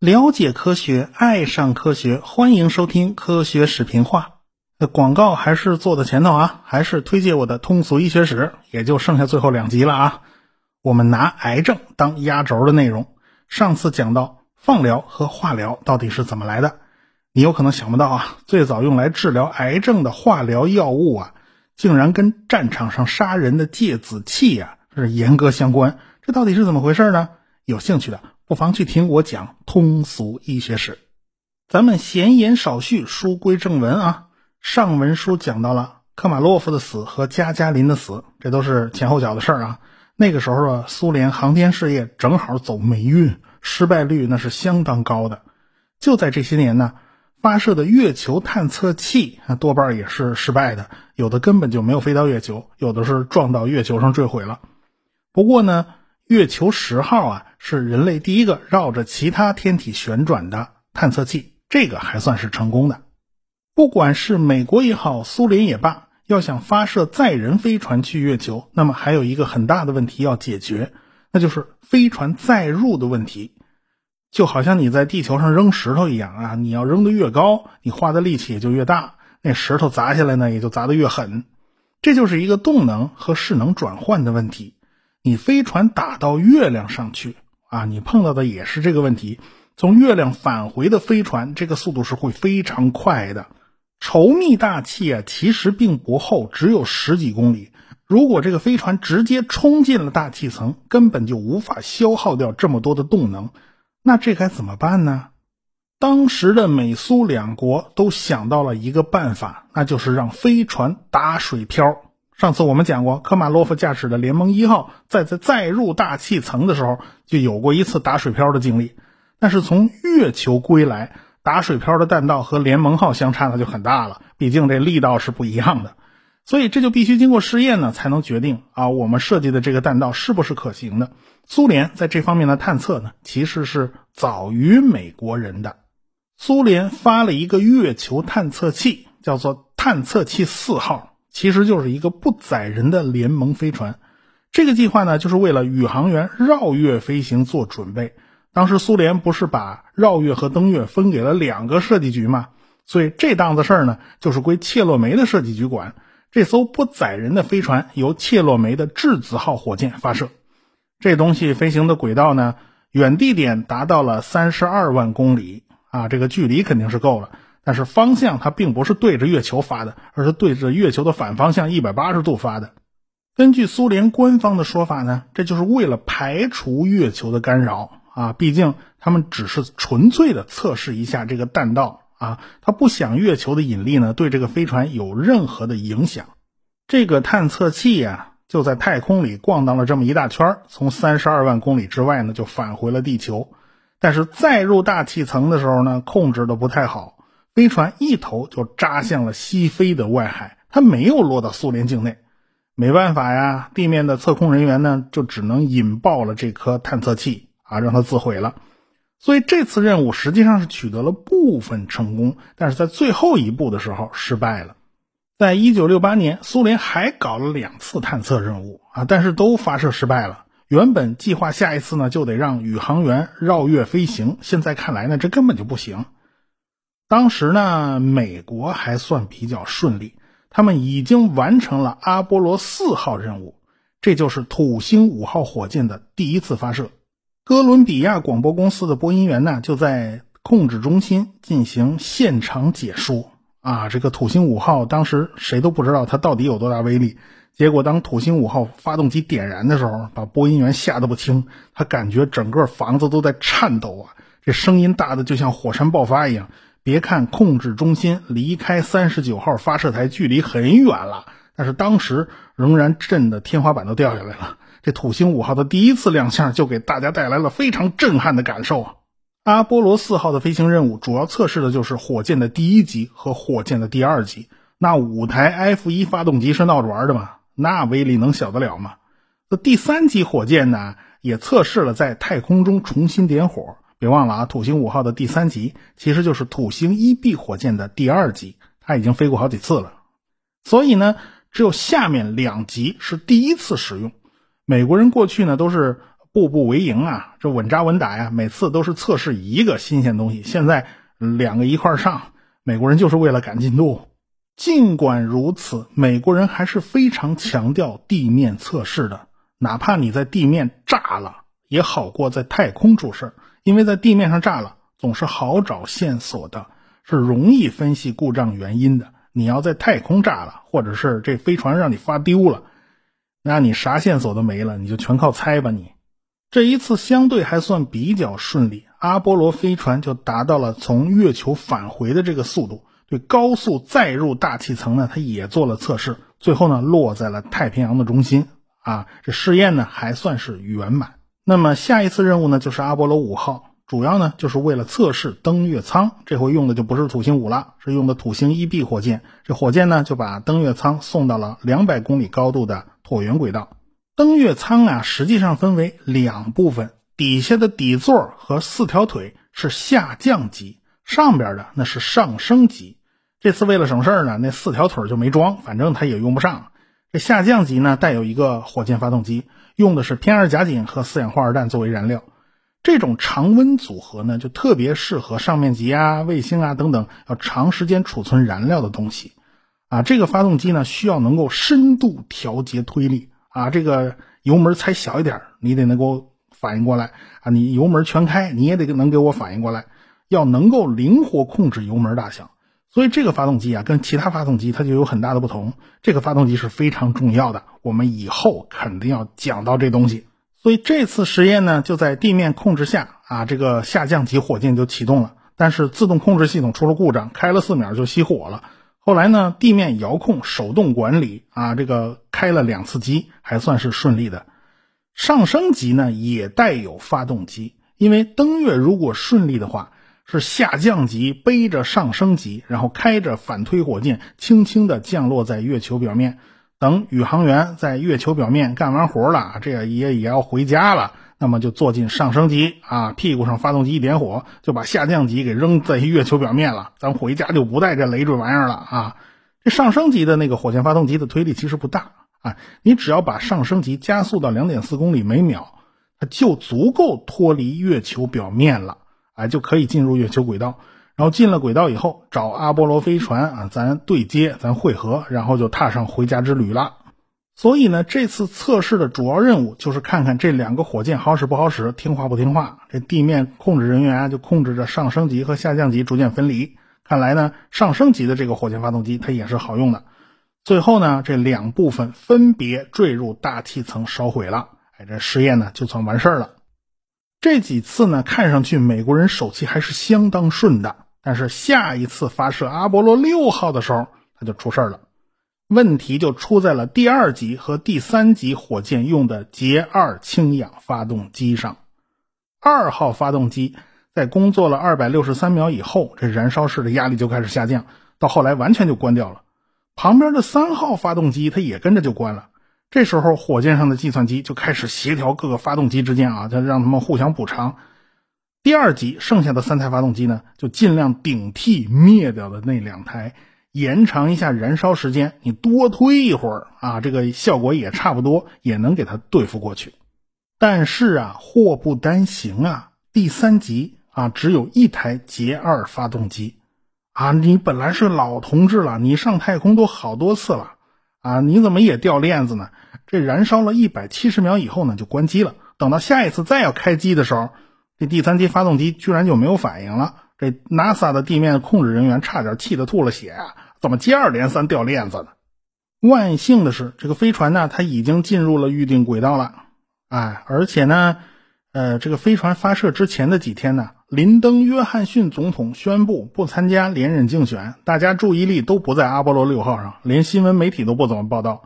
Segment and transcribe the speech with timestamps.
[0.00, 4.38] 了解科学，爱上科学，欢迎收听科学视频化。
[4.92, 10.22] 广告还是做的前头啊，还是推荐我的通俗医学史，也就剩下最后两集了啊。
[10.80, 13.08] 我们拿癌症当压轴的内容。
[13.48, 16.78] 上次讲到放疗和化疗到底是怎么来的，
[17.34, 21.34] 你有可能想不到啊，最早用来治疗癌症的化疗药物啊，
[21.76, 25.98] 竟然跟战场上杀人的芥子气呀是严格相关。
[26.22, 27.30] 这到底是怎么回事呢？
[27.64, 30.98] 有兴趣的不妨去听我讲通俗医学史。
[31.68, 34.26] 咱们闲言少叙，书归正文啊。
[34.60, 39.78] 上文书讲到了科马洛夫的死和加加林的死，这都是前后脚的事儿啊。
[40.14, 45.42] 那个时候啊，苏联航天事业正好走霉运，失败率那是相当高的。
[45.98, 46.92] 就在这些年呢，
[47.42, 54.60] 发射的月球探测器啊，多半也是失败的，有的根本就没有飞到月球，有的是撞到月球上坠毁了。
[55.32, 55.86] 不过呢，
[56.28, 63.02] 月球十号啊，是人类第一个绕着其他天体旋转的探测器，这个还算是成功的。
[63.74, 70.92] 不管是美国也好，苏联也罢，要想发射载人飞船去月球，那么还有一个很大的问题要解决，
[71.32, 73.56] 那就是飞船载入的问题。
[74.32, 81.44] 就好像你在地球上扔石头一样啊，你要扔得越高，你花的力气也就越大，那石头砸下来呢，也就砸得越狠。
[82.00, 84.74] 这就是一个动能和势能转换的问题。
[85.22, 87.36] 你飞船打到月亮上去
[87.68, 89.38] 啊，你碰到的也是这个问题。
[89.76, 93.48] 从月亮返回的飞船，这个速度是会非常快的。
[94.00, 97.70] 稠密大气啊，其实并不厚，只有十几公里。
[98.06, 103.50] 如果这个飞船直接冲进了大气层，根本就无法消耗掉这么多的动能。
[104.02, 105.28] 那这该怎么办呢？
[105.98, 112.02] 当时的美苏两国都想到了一个办法，那就是让飞船打水漂。
[112.36, 118.96] 上次我们讲过，科马洛夫驾驶的联盟一号在在再入大气层的时候，就有过一次打水漂的经历。
[119.38, 121.12] 但是从月球归来。
[121.44, 125.96] 打水漂的弹道和联盟号相差的就很大了，毕竟这力道是不一样的，
[126.44, 131.12] 所以这就必须经过试验呢，才能决定啊，我们设计的这个弹道是不是可行的。
[131.46, 135.76] 苏联在这方面的探测呢，其实是早于美国人的。
[136.36, 144.00] 苏联发了一个月球探测器，叫做探测器四号，其实就是一个不载人的联盟飞船。
[144.50, 148.14] 这个计划呢，就是为了宇航员绕月飞行做准备。
[148.52, 152.48] 当时苏联不是把绕月和登月分给了两个设计局吗？
[152.84, 155.94] 所以这档子事儿呢，就是归切洛梅的设计局管。
[156.32, 160.30] 这艘不载人的飞船由切洛梅的质子号火箭发射，
[160.98, 162.54] 这东西飞行的轨道呢，
[162.90, 167.30] 远地点达到了三十二万公里啊，这个距离肯定是够了。
[167.64, 172.72] 但是方向它并不是对着月球发的，而是对着月球的反方向一百八十度发的。
[173.36, 177.98] 根据苏联官方的说法呢，这就是为了排除月球的干扰。
[178.14, 186.26] 啊，毕竟他们只是纯粹的测试一下这个弹道啊，他不想月球的引力呢对这个飞船有任何的影响。
[186.86, 193.48] 这个探测器呀就在太空里逛荡了这么一大圈，从三十二万公里之外呢就返回了地球。
[193.98, 197.18] 但是再入大气层的时候呢，控制的不太好，
[197.56, 202.18] 飞船一头就扎向了西非的外海，它没有落到苏联境内。
[202.76, 207.48] 没办法呀，地面的测控人员呢就只能引爆了这颗探测器。
[207.64, 208.54] 啊，让它自毁了，
[209.24, 214.74] 所以这次任务实际上是取得了部分成功，但是在最后一步的时候失败了。
[215.38, 220.46] 在一九六八年，苏联还搞了两次探测任务啊，但是都发射失败了。
[220.66, 226.04] 原本计划下一次呢，就得让宇航员绕月飞行，现在看来呢，这根本就不行。
[227.08, 230.16] 当时呢，美国还算比较顺利，
[230.50, 233.54] 他们已经完成了阿波罗四号任务，
[234.00, 236.90] 这就是土星五号火箭的第一次发射。
[237.44, 243.88] 哥伦比亚广播公司的播音员呢，就在控制中心进行现场解说啊。
[243.88, 247.18] 这个土星五号当时谁都不知道它到底有多大威力。
[247.52, 254.14] 结果当土星五号发动机点燃的时候，把播音员吓得不轻，他感觉整个房子都在颤抖啊，
[254.44, 256.48] 这声音大的就像火山爆发一样。
[256.84, 261.26] 别看控制中心离开三十九号发射台距离很远了，
[261.56, 264.58] 但是当时仍然震得天花板都掉下来了。
[264.82, 268.94] 这土星五号的第一次亮相就给大家带来了非常震撼的感受啊！
[269.44, 274.48] 阿波罗四号的飞行任务主要测试的就是火箭的第一级和火箭的第二级。
[274.78, 277.30] 那五台 F 一发动机是闹着玩的吗？
[277.54, 278.94] 那威力能小得了吗？
[279.48, 283.76] 那第三级火箭呢，也测试了在太空中重新点火。
[283.98, 289.92] 别忘了啊，土星五号的第三级其实就是土星一 B 火箭的第二级，它已经飞过好几次了。
[290.64, 291.14] 所以呢。
[291.54, 294.10] 只有下面两级是第一次使用。
[294.72, 296.00] 美国人过去呢都是
[296.32, 300.42] 步步为营啊，这稳扎稳打呀，每次都是测试一个新鲜东西。
[300.42, 300.86] 现在
[301.18, 302.32] 两个一块上，
[302.64, 304.08] 美国人就是为了赶进度。
[304.56, 309.28] 尽管如此，美国人还是非常强调地面测试的，
[309.58, 313.34] 哪怕你在地面炸了，也好过在太空出事
[313.64, 316.68] 因为在地面上炸了，总是好找线索的，
[317.04, 319.12] 是容易分析故障原因的。
[319.34, 322.62] 你要在太空炸了，或者是这飞船让你发丢了，
[323.42, 325.70] 那你啥线索都没了，你就全靠猜吧。
[325.70, 325.92] 你
[326.50, 332.84] 这一次相对还算比较顺利，阿波罗飞船就达到了从月球返回的这个速度。
[333.08, 338.46] 对高速载入大气层呢，它也做了测试，最后呢落在了太平洋的中心
[338.82, 339.06] 啊。
[339.22, 341.14] 这试验呢还算是圆满。
[341.44, 349.22] 那么下一次任务呢就是阿波罗五号，主要呢就是为了测试登月舱，这回用的就不是土星五了，是用的土星一 B 火箭。
[349.44, 353.76] 这火箭呢就把登月舱送到了两百公里高度的椭圆轨道。
[354.16, 362.96] 登月舱啊实际上分为两部分，底下的底座和四条腿是下降级，上边的那是上升级。
[363.38, 366.68] 这次为了省事儿呢，那四条腿就没装，反正它也用不上。
[367.12, 369.44] 这下降级呢，带有一个火箭发动机，
[369.76, 372.22] 用的是偏二甲肼和四氧化二氮作为燃料。
[372.82, 379.32] 这种常温组合呢，就特别适合上面级啊、卫星啊等等要长时间储存燃料的东西。
[379.92, 387.12] 啊，这个发动机呢，需要能够深度调节推力啊，这个油门踩小一点，你得能够反应过来
[387.42, 389.84] 啊，你油门全开，你也得能给我反应过来，
[390.30, 392.52] 要能够灵活控制油门大小。
[392.88, 395.74] 所以这个发动机啊，跟其他发动机它就有很大的不同。
[396.00, 400.26] 这个发动机是非常重要的，我们以后肯定要讲到这东西。
[400.56, 408.62] 所以这次实验呢，就在地面控制下啊，这个下降级火箭就启动了，但是自动控制系统出了故障，开了四秒就熄火了。
[409.04, 414.46] 后来呢，地面遥控手动管理啊，这个开了两次机，还算是顺利的。
[415.14, 419.90] 上升级呢也带有发动机，因为登月如果顺利的话。
[420.24, 426.38] 是下降级背着上升级，然后开着反推火箭，轻轻地降落在月球表面。
[426.78, 431.12] 等宇航员在月球表面干完活了，这也也要回家了，
[431.42, 436.92] 那么就坐进上升级啊，屁股上发动机一点火，就把下降级给扔在月球表面了。
[437.00, 439.16] 咱回家就不带这累赘玩意儿了啊！
[439.64, 442.12] 这上升级的那个火箭发动机的推力其实不大
[442.42, 445.66] 啊，你只要把上升级加速到两点四公里每秒，
[446.20, 448.98] 它就足够脱离月球表面了。
[449.34, 450.78] 哎，就可以进入月球轨道，
[451.16, 456.98] 然后进了轨道以后，找阿波罗飞船啊，咱对接，咱汇合，然后就踏上回家之旅了。
[457.54, 462.78] 所以呢，这次测试的主要任务就是看看这两个火箭好使不好使，听话不听话。
[462.88, 466.76] 这地面控制人员，就控制着上升级和下降级逐渐分离。
[467.04, 470.04] 看来呢，上升级的这个火箭发动机它也是好用的。
[470.64, 474.70] 最后呢，这两部分分别坠入大气层烧毁了。
[474.96, 476.50] 哎，这实验呢就算完事儿了。
[477.40, 480.96] 这几次呢，看上去美国人手气还是相当顺的。
[481.22, 484.06] 但是下一次发射阿波罗六号的时候，
[484.38, 485.00] 他就出事儿了。
[485.72, 491.78] 问题就出在了第二级和第三级火箭用的捷二氢氧发动机上。
[492.60, 493.74] 二号发动机
[494.14, 497.86] 在工作了二百六十三秒以后，这燃烧室的压力就开始下降，
[498.18, 499.42] 到后来完全就关掉了。
[499.96, 502.48] 旁边的三号发动机它也跟着就关了。
[502.90, 507.76] 这时候，火箭上的计算机就开始协调各个发动机之间啊，就让他们互相补偿。
[508.62, 513.34] 第二级剩下的三台发动机呢，就尽量顶替灭掉的那两台，
[513.72, 515.32] 延长一下燃烧时间。
[515.42, 519.94] 你多推一会儿啊，这个效果也差不多，也能给它对付过去。
[520.58, 526.58] 但是啊，祸不单行啊，第三级啊，只有一台捷二发动机
[527.12, 530.74] 啊，你本来是老同志了，你上太空都好多次了。
[531.20, 532.70] 啊，你怎么也掉链子呢？
[533.06, 535.54] 这燃烧了一百七十秒以后呢，就关机了。
[535.78, 537.50] 等到下一次再要开机的时候，
[537.98, 540.16] 这第三级发动机居然就没有反应了。
[540.38, 543.54] 这 NASA 的地面控制人员差点气得吐了血啊！
[543.82, 545.26] 怎么接二连三掉链子呢？
[546.00, 549.52] 万幸的是，这个飞船呢，它已经进入了预定轨道了。
[550.08, 551.18] 哎，而且呢。
[551.74, 561.62] 呃，这个飞船发射之前的几天呢，林登·约翰逊总统宣布不参加连任竞选，大家注意力都不在阿波罗六号上，连新闻媒体都不怎么报道。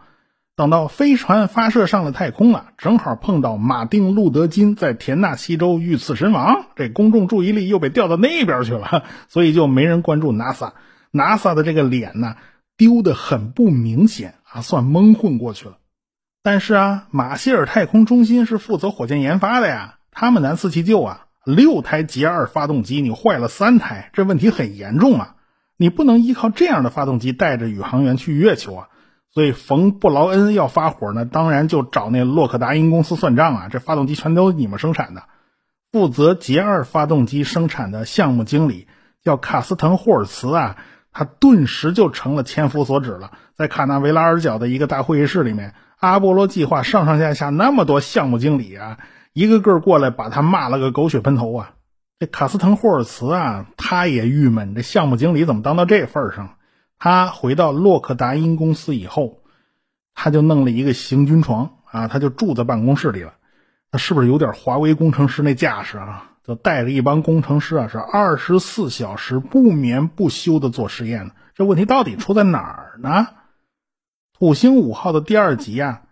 [0.54, 10.70] 等到飞船发射上了太空了，正好碰到马丁·路德·金在田纳西州遇刺身亡，这公众注意力又被调到那边去了，所以就没人关注 NASA。
[11.16, 12.36] NASA 的这个脸呢，
[12.76, 15.78] 丢的很不明显啊，算蒙混过去了。
[16.42, 19.98] 但是啊，马歇尔太空中心是负责火箭研发的呀。
[20.12, 21.26] 他们难辞其咎啊！
[21.44, 25.34] 六台捷二发动机，你坏了三台，这问题很严重啊！
[25.76, 28.88] 你不能依靠这样的发动机带着宇航员去月球啊！
[29.30, 35.24] 所以冯布劳恩要发火呢，当然就找那洛克达因公司算账啊，这发动机全都你们生产的。
[35.92, 38.86] 负责捷二发动机生产的项目经理
[39.22, 40.76] 叫卡斯滕霍尔茨啊，
[41.18, 43.32] 他顿时就成了千夫所指了。
[43.54, 48.98] 在卡纳维拉尔角的一个大会议室里面，阿波罗计划上上下下那么多项目经理啊，
[49.32, 51.70] 一个个过来把他骂了个狗血喷头啊。
[52.18, 56.56] 这卡斯滕霍尔茨啊，他也郁闷，这项目经理怎么当到这份上？
[56.98, 59.38] 他回到洛克达因公司以后，
[60.14, 63.32] 他就弄了一个行军床啊，他就住在办公室里了。
[63.90, 66.32] 他是不是有点华为工程师那架势啊？
[66.46, 71.32] 就带着一帮工程师啊，是二十四小时不眠不休的做实验。
[71.56, 73.26] 这问题到底出在哪儿呢？
[74.38, 76.02] 土星五号的第二级啊，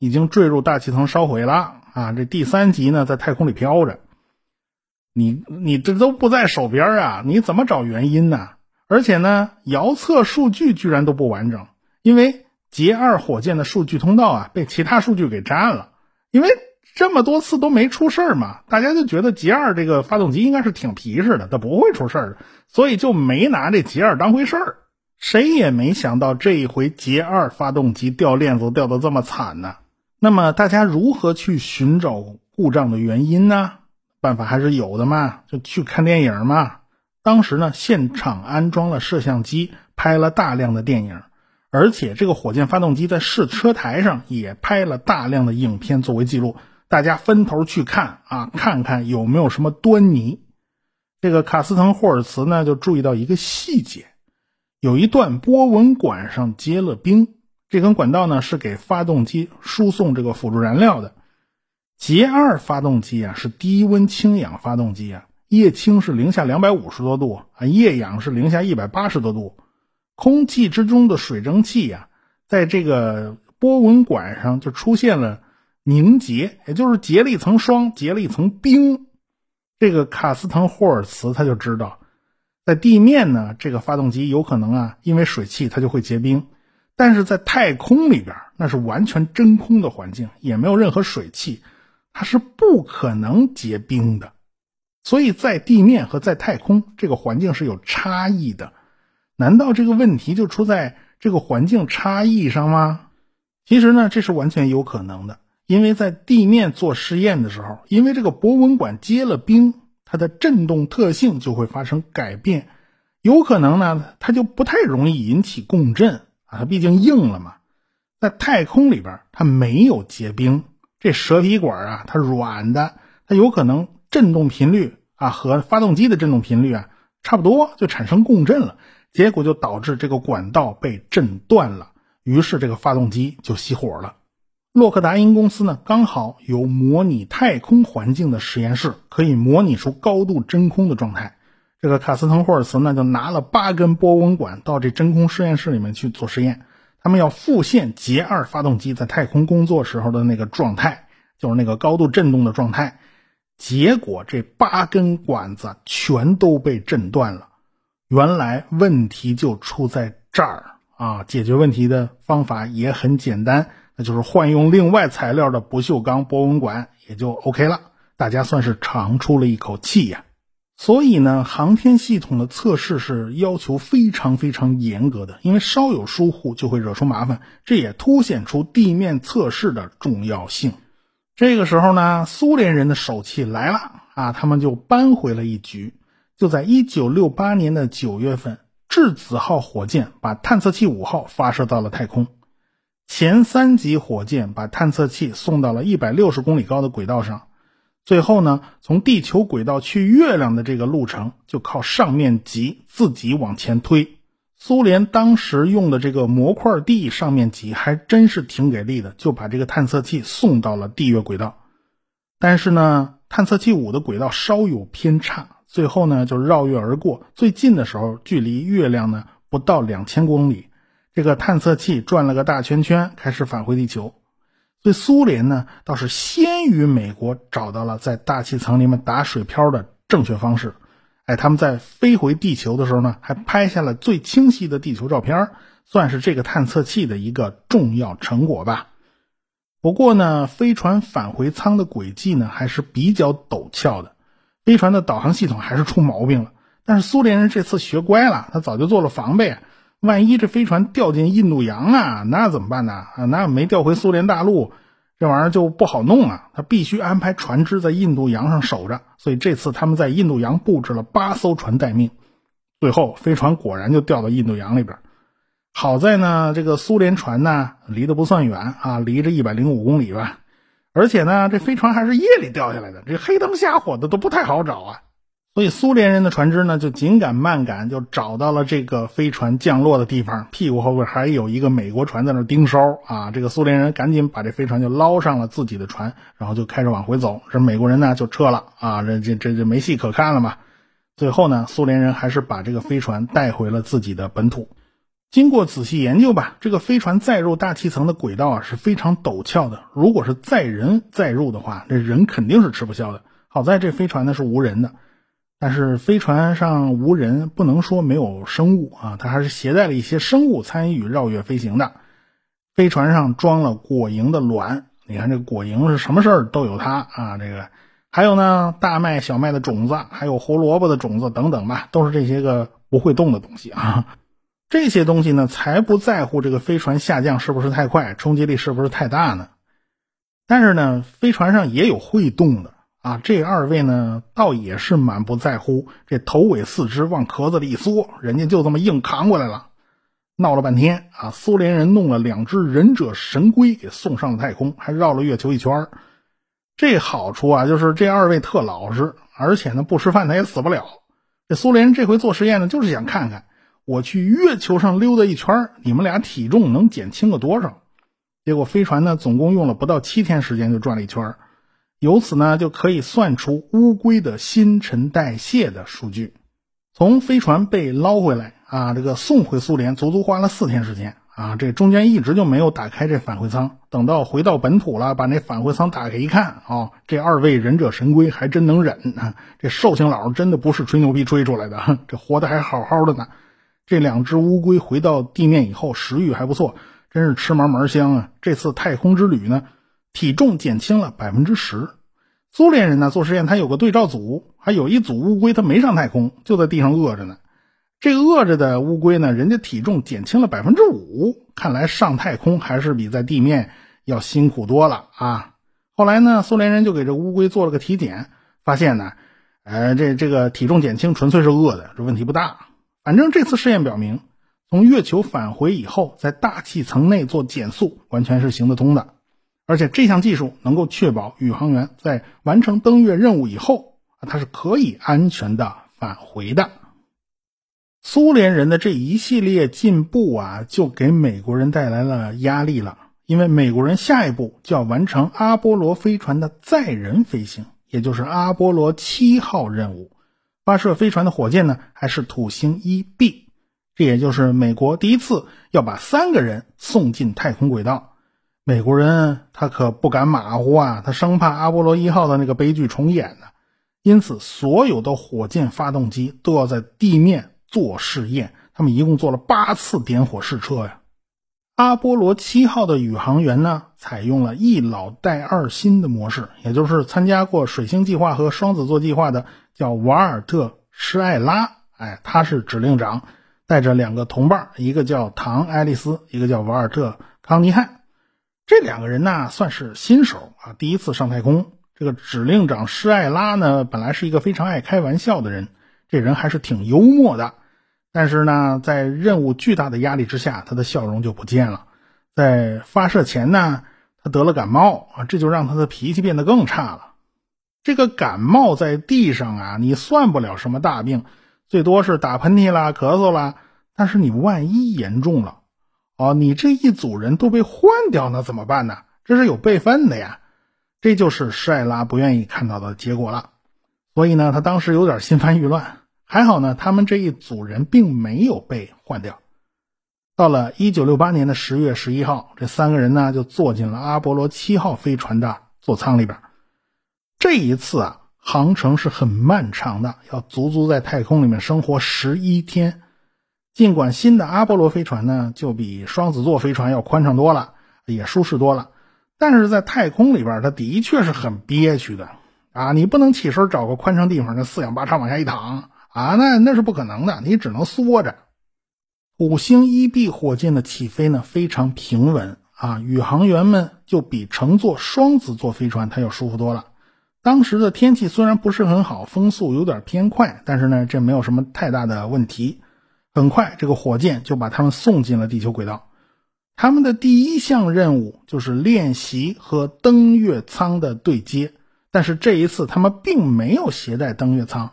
[0.00, 2.12] 已经坠入大气层烧毁了啊。
[2.12, 4.00] 这第三级呢，在太空里飘着。
[5.12, 8.48] 你你这都不在手边啊，你怎么找原因呢？
[8.88, 11.68] 而且呢，遥测数据居然都不完整，
[12.02, 15.90] 因为捷二火箭的数据通道啊，被其他数据给占了，
[16.32, 16.48] 因为。
[16.94, 22.38] 这么多次都没出事儿嘛，大家就觉得捷二这个发动机应该是挺皮实的，它不会出事儿的，
[22.68, 24.76] 所以就没拿这捷二当回事儿。
[25.18, 29.76] 谁也没想到这一回捷二发动机掉链子掉的这么惨呢。
[30.18, 32.24] 那么大家如何去寻找
[32.54, 33.72] 故障的原因呢？
[34.20, 36.76] 办法还是有的嘛，就去看电影嘛。
[37.22, 41.22] 当时呢，现场安装了摄像机，拍了大量的电影。
[41.70, 46.56] 而且这个火箭发动机在试车台上也拍了大量的影片作为记录。
[46.94, 50.44] 大家分头去看啊，看看有没有什么端倪。
[51.20, 54.06] 这个卡斯滕霍尔茨呢，就注意到一个细节，
[54.78, 57.34] 有一段波纹管上结了冰。
[57.68, 61.16] 这根管道呢，是给发动机输送这个辅助燃料的。
[61.98, 69.56] 捷二发动机啊，是低温氢氧发动机啊，液氢是零下两百五十多度啊，液氧是零下一百八十多度。
[70.14, 72.08] 空气之中的水蒸气呀，
[72.46, 75.40] 在这个波纹管上就出现了。
[75.84, 79.06] 凝结，也就是结了一层霜，结了一层冰。
[79.78, 82.00] 这个卡斯滕霍尔茨他就知道，
[82.64, 86.46] 在地面呢，这个发动机有可能啊，因为水汽它就会结冰。
[86.96, 91.62] 但是在太空里边，那是完全真空的环境，也没有任何水汽，
[92.12, 94.32] 它是不可能结冰的。
[95.02, 98.72] 所以在地面和在太空这个环境是有差异的。
[99.36, 103.08] 难道这个问题就出在这个环境差异上吗？
[103.66, 105.40] 其实呢，这是完全有可能的。
[105.66, 112.68] 因为在地面做试验的时候，因为这个波纹管结了冰，它的振动特性就会发生改变，
[113.22, 117.54] 有可能呢，它就不太容易引起共振啊，它毕竟硬了嘛。
[118.20, 120.64] 在太空里边，它没有结冰，
[121.00, 122.94] 这蛇皮管啊，它软的，
[123.26, 126.88] 它有可能振动频率啊和发动机的振动频率啊
[127.22, 128.76] 差不多，就产生共振了，
[129.12, 131.92] 结果就导致这个管道被震断了，
[132.22, 134.16] 于是这个发动机就熄火了。
[134.74, 141.36] 洛克达因公司呢，刚好有模拟太空环境的实验室，可以模拟出高度真空的状态。
[141.80, 146.62] 这个卡斯滕霍尔茨呢，就拿了八根波纹管到这真空实验室里面去做实验。
[147.00, 151.06] 他们要复现捷二发动机在太空工作时候的那个状态，
[151.38, 152.98] 就是那个高度震动的状态。
[153.56, 157.46] 结果这八根管子全都被震断了。
[158.08, 160.64] 原来问题就出在这儿
[160.96, 161.22] 啊！
[161.22, 163.68] 解决问题的方法也很简单。
[163.96, 167.80] 那就是换用另外材料的不锈钢波纹管也就 OK 了，
[168.16, 170.24] 大家算是长出了一口气呀。
[170.76, 177.40] 所以呢，航天系统的测试是要求非常非常严格的，因为稍有疏忽就会惹出麻烦。
[177.64, 180.72] 这也凸显出地面测试的重要性。
[181.36, 183.78] 这个时候呢，苏联人的手气来了
[184.14, 185.94] 啊，他们就扳回了一局。
[186.36, 188.58] 就在1968年的9月份，
[188.88, 192.26] 质子号火箭把探测器五号发射到了太空。
[193.06, 197.48] 前三级火箭把探测器送到了一百六十公里高的轨道上，
[198.04, 204.16] 最后呢，从地球轨道去月亮的这个路程就靠上面级自己往前推。
[204.56, 211.58] 苏联当时用的这个模块地上面级还真是挺给力的，就把这个探测器送到了地月轨道。
[212.38, 220.68] 但是呢，探测器五的轨道稍有偏差，最后呢就绕月而过，最近的时候距离月亮呢不到两千公里。
[221.14, 224.14] 这个探测器转了个大圈圈，开始返回地球。
[224.82, 230.74] 所以苏联呢，倒是先于美国找到了在大气层里面打水漂的正确方式。
[231.24, 235.50] 哎，他们在飞回地球的时候呢，还拍下了最清晰的地球照片，
[235.84, 238.88] 算是这个探测器的一个重要成果吧。
[239.80, 244.16] 不过呢，飞船返回舱的轨迹呢，还是比较陡峭的，
[244.64, 246.50] 飞船的导航系统还是出毛病了。
[246.84, 249.56] 但是苏联人这次学乖了，他早就做了防备。
[250.04, 252.92] 万一这飞船掉进印度洋啊，那怎么办呢？
[252.92, 254.72] 啊，那没调回苏联大陆，
[255.18, 256.48] 这玩意儿就不好弄啊。
[256.52, 262.10] 他必须安排船只在印度洋上守着，所以这次他们在印度洋布置了八艘船待命。
[262.80, 264.98] 最后，飞船果然就掉到印度洋里边。
[265.72, 270.40] 好在呢，这个苏联船呢离得不算远啊，离着一百零五公里吧。
[270.92, 275.00] 而且呢，这飞船还是夜里掉下来的，这黑灯瞎火的都不太好找啊。
[275.54, 280.48] 所以苏联人的船只呢，就紧赶慢赶，就找到了这个飞船降落的地方。
[280.50, 283.30] 屁股后边还有一个美国船在那盯梢啊。
[283.30, 287.40] 这个苏联人赶紧把这飞船就捞上了自己的船，然后就开始往回走。
[287.52, 290.56] 这美国人呢就撤了啊，这这这就没戏可看了嘛。
[291.14, 294.70] 最后呢，苏联人还是把这个飞船带回了自己的本土。
[295.30, 299.84] 经过仔细研究吧，这个飞船载入大气层的轨道啊是非常陡峭的。
[299.94, 303.22] 如果是载人载入的话，这人肯定是吃不消的。
[303.46, 304.90] 好在这飞船呢是无人的。
[305.58, 311.92] 但是飞船上无人，不能说没有生物啊，它还是携带了一些生物参与绕月飞行的。
[312.74, 317.38] 飞船上装了果蝇的卵，你看这果蝇是什么事儿都有它啊。
[317.38, 317.68] 这个
[318.10, 324.04] 还有呢，大麦、小麦的种子，还有胡萝卜的种子等等吧，都是这些个不会动的东西啊。
[324.68, 329.48] 这些东西呢，才不在乎这个飞船下降是不是太快，冲击力是不是太大呢？
[330.46, 332.73] 但是呢，飞船上也有会动的。
[333.04, 339.66] 啊，这二位呢，倒也是满不在乎，这头尾四肢往壳子里一缩，人家就这么硬扛过来了。
[340.36, 345.88] 闹了半天啊，苏联人弄了两只忍者神龟给送上了太空，还绕了月球一圈
[346.78, 350.86] 这好处啊，就是这二位特老实，而且呢不吃饭他也死不了。
[351.46, 353.44] 这苏联人这回做实验呢，就是想看看
[353.84, 357.82] 我去月球上溜达一圈，你们俩体重能减轻个多少。
[358.46, 361.34] 结果飞船呢，总共用了不到七天时间就转了一圈
[362.04, 366.34] 由此呢，就可以算出乌龟的新陈代谢的数据。
[366.92, 371.56] 从飞船被捞回来啊，这个送回苏联，足足花了四天时间啊。
[371.56, 373.78] 这中间一直就没有打开这返回舱。
[373.88, 379.34] 等到回到本土了，把那返回舱打开一看啊，这二位忍者神龟还真能忍啊！
[379.58, 383.28] 这寿星佬真的不是吹牛逼吹出来的， 这活的还好好的呢。
[383.86, 386.74] 这两只乌龟回到地面以后，食欲还不错，
[387.10, 388.28] 真是吃嘛嘛香啊！
[388.42, 389.62] 这次太空之旅呢？
[390.14, 391.90] 体重减轻了百分之十。
[392.50, 397.36] 苏联人呢做实验，他有个对照组，还有一组乌龟，他没上太空，就在地上饿着呢。
[397.98, 401.48] 这个饿着的乌龟呢，人家体重减轻了百分之五。
[401.56, 403.70] 看来上太空还是比在地面
[404.04, 405.54] 要辛苦多了啊。
[405.96, 408.30] 后来呢，苏联人就给这乌龟做了个体检，
[408.64, 409.12] 发现呢，
[409.64, 412.66] 呃，这这个体重减轻纯粹是饿的，这问题不大。
[413.02, 414.20] 反正这次试验表明，
[414.70, 419.13] 从月球返回以后，在大气层内做减速，完全是行得通的。
[419.66, 426.70] 而且这项技术能够确保宇航员在完成登月任务以后啊，他是可以安全的返回的。
[428.02, 440.10] 苏联人的这一系列进步啊，就给美国人带来了压力了，因为美国人下一步就要完成阿波罗飞船的载人飞行，也就是阿波罗七号任务。
[440.66, 443.48] 发射飞船的火箭呢，还是土星一 B，
[443.94, 448.13] 这也就是美国第一次要把三个人送进太空轨道。
[448.66, 453.48] 美国人他可不敢马虎啊，他生怕阿波罗一号的那个悲剧重演呢。
[454.02, 458.54] 因此，所有的火箭发动机都要在地面做试验。
[458.72, 461.00] 他们一共做了八次点火试车呀。
[461.76, 473.22] 阿波罗七号的宇航员呢，采用了一老带二新的模式，也就是参加过水星计划和双子座计划的叫瓦尔特·施艾拉，哎，他是指令长，
[473.66, 477.10] 带着两个同伴，一个叫唐·爱丽丝，一个叫瓦尔特·
[477.42, 478.00] 康尼汉。
[478.66, 481.72] 这两个人呢，算是新手啊，第一次上太空。
[481.94, 485.68] 这个指令长施艾拉呢，本来是一个非常爱开玩笑的人，
[486.08, 487.54] 这人还是挺幽默的。
[488.10, 491.86] 但是呢，在任务巨大的压力之下，他的笑容就不见了。
[492.34, 493.82] 在发射前呢，
[494.22, 497.12] 他得了感冒啊，这就让他的脾气变得更差了。
[497.82, 501.24] 这个感冒在地上啊，你算不了什么大病，
[501.68, 503.56] 最多是打喷嚏啦、咳嗽啦。
[503.94, 505.58] 但是你万一严重了。
[506.16, 508.98] 哦，你这一组人都被换掉，那怎么办呢？
[509.24, 510.38] 这是有备份的呀，
[511.00, 513.50] 这就是帅拉不愿意看到的结果了。
[514.14, 515.98] 所以呢，他当时有点心烦意乱。
[516.24, 519.40] 还好呢，他们这一组人并没有被换掉。
[520.36, 526.38] 到了一九六八年的十月十一号，这三个人呢就坐进了阿波罗七号飞船的座舱里边。
[527.38, 533.02] 这一次啊，航程是很漫长的，要足足在太空里面生活十一天。
[533.74, 537.72] 尽管新的阿波罗飞船呢，就比双子座飞船要宽敞多了，
[538.06, 538.90] 也舒适多了，
[539.36, 542.28] 但是在太空里边，它的确是很憋屈的
[542.72, 542.92] 啊！
[542.92, 548.36] 你不能起身找个宽敞地方，那四仰八叉往下一躺啊，那那是不可能的，你只能缩着。
[549.38, 556.84] 五星一 B 火箭的起飞呢非常平稳啊，宇航员们就比乘坐双子座飞船它要舒服多了。
[557.42, 562.82] 当时的天气虽然不是很好，风速有点偏快，但是呢，这没有什么太大的问题。
[563.34, 566.08] 很快，这个火箭就把他们送进了地球轨道。
[566.76, 571.72] 他们的第一项任务就是练习和登月舱的对接，
[572.12, 574.92] 但是这一次他们并没有携带登月舱，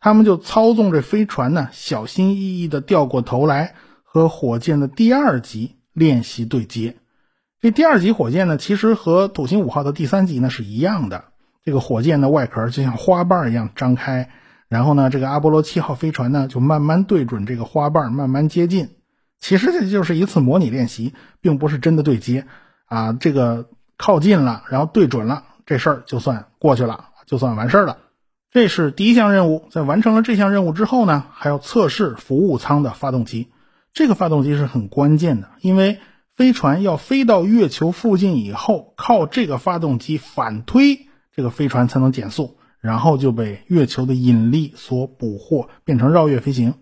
[0.00, 6.96] 他们就操纵这飞船呢，小心翼翼地掉过头来和火箭的第二级练习对接。
[7.60, 11.24] 这第二级火箭呢，其实和土星五号的第三级呢是一样的。
[11.64, 14.30] 这个火箭的外壳就像花瓣一样张开，
[14.72, 18.88] 然后呢，这个阿波罗七号飞船呢就慢慢对准这个花瓣，慢慢接近。
[19.38, 22.46] 其实这就是一次模拟练习，并不是真的对接
[22.86, 23.12] 啊。
[23.12, 27.98] 这个靠近了，然后对准了，这事儿就算过去了，就算完事儿了。
[28.50, 29.66] 这是第一项任务。
[29.70, 33.48] 在完成了这项任务之后呢，还要测试服务舱的发动机。
[33.92, 35.98] 这个发动机是很关键的，因为
[36.34, 41.08] 飞船要飞到月球附近以后，靠这个发动机反推。
[41.36, 46.74] 这个飞船才能减速，然后就被月球的引力所捕获，变成绕月飞行。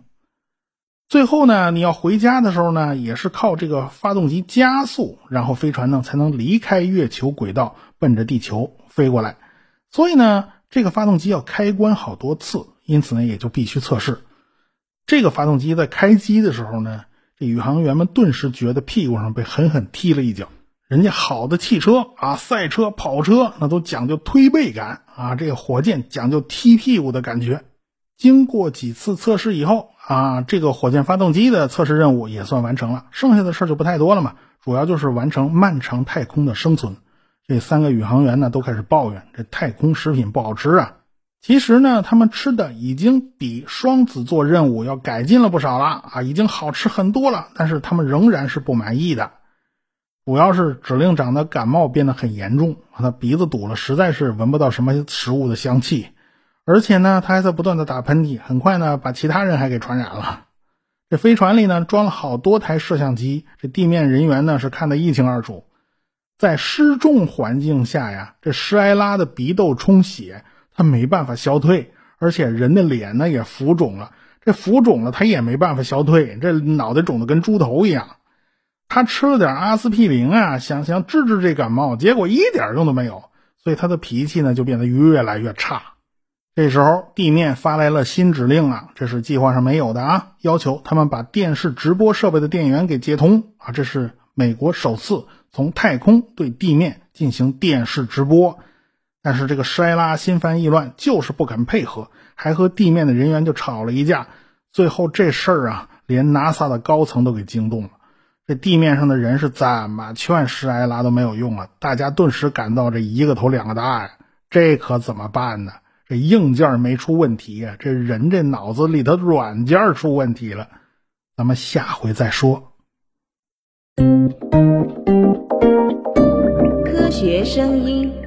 [1.07, 9.37] 最后呢，你要回家的时候呢，也是靠这个发动机加速，然后飞船呢才能离开月球轨道，奔着地球飞过来。
[9.91, 14.21] 所以呢，这个发动机要开关好多次，因此呢，也就必须测试。
[15.05, 17.05] 这个发动机在开机的时候呢，
[17.37, 20.49] 这宇航员们顿时觉得屁股上被狠狠踢了一脚。
[20.91, 27.63] 人家好的汽车啊，赛车、跑车那都讲究推背感啊，这个火箭讲究踢屁股的感觉。
[28.17, 36.97] 经过几次测试以后啊，这个火箭发动机的测试任务也算完成了，剩下的事就不太多了嘛，主要就是完成漫长太空的生存。
[37.47, 40.97] 这三个宇航员呢都开始抱怨这太空食品不好吃啊。
[41.41, 49.31] 其实呢，他们吃的已经比双子座任务要改进了不少了啊，已经好吃很多了，但是他们仍然是不满意的。
[50.31, 56.11] 主要是指令长的感冒变得很严重，他鼻子堵了，实在是闻不到什么食物的香气，
[56.65, 60.45] 而且呢，他还在不断的打喷嚏，很快呢，把其他人还给传染了。
[61.09, 65.65] 这飞船里呢，装了好多台摄像机，这地面人员呢是看得一清二楚。
[66.39, 74.13] 在失重环境下呀，这施埃拉的鼻窦充血，他没办法消退，而且人的脸呢也浮肿了，
[74.45, 78.11] 这浮肿了他也没办法消退，这脑袋肿得跟猪头一样。
[78.91, 83.25] 他吃了点阿司匹林啊，想想治治这感冒，结果一点用都没有，
[83.57, 85.81] 所以他的脾气呢就变得越来越差。
[86.57, 98.59] 这时候地面发来了新指令啊，这是计划上没有的啊，要求他们把电视直播设备的电源给接通啊，这是美国首次从太空对地面进行电视直播。
[99.23, 104.27] 但是这个施埃拉心烦意乱，就是不肯配合，还和地面的人员就吵了一架。
[104.73, 107.91] 最后这事儿啊，连 NASA 的高层都给惊动了。
[108.51, 111.69] 这地面上的人是怎么劝施埃拉都没有用啊！
[111.79, 114.11] 大家顿时感到这一个头两个大呀，
[114.51, 115.71] 这可怎么办呢？
[116.09, 120.67] 这硬件没出问题呀，这人这脑子里的软件出问题了。
[121.37, 122.73] 咱们下回再说。
[126.85, 128.20] 科学声音。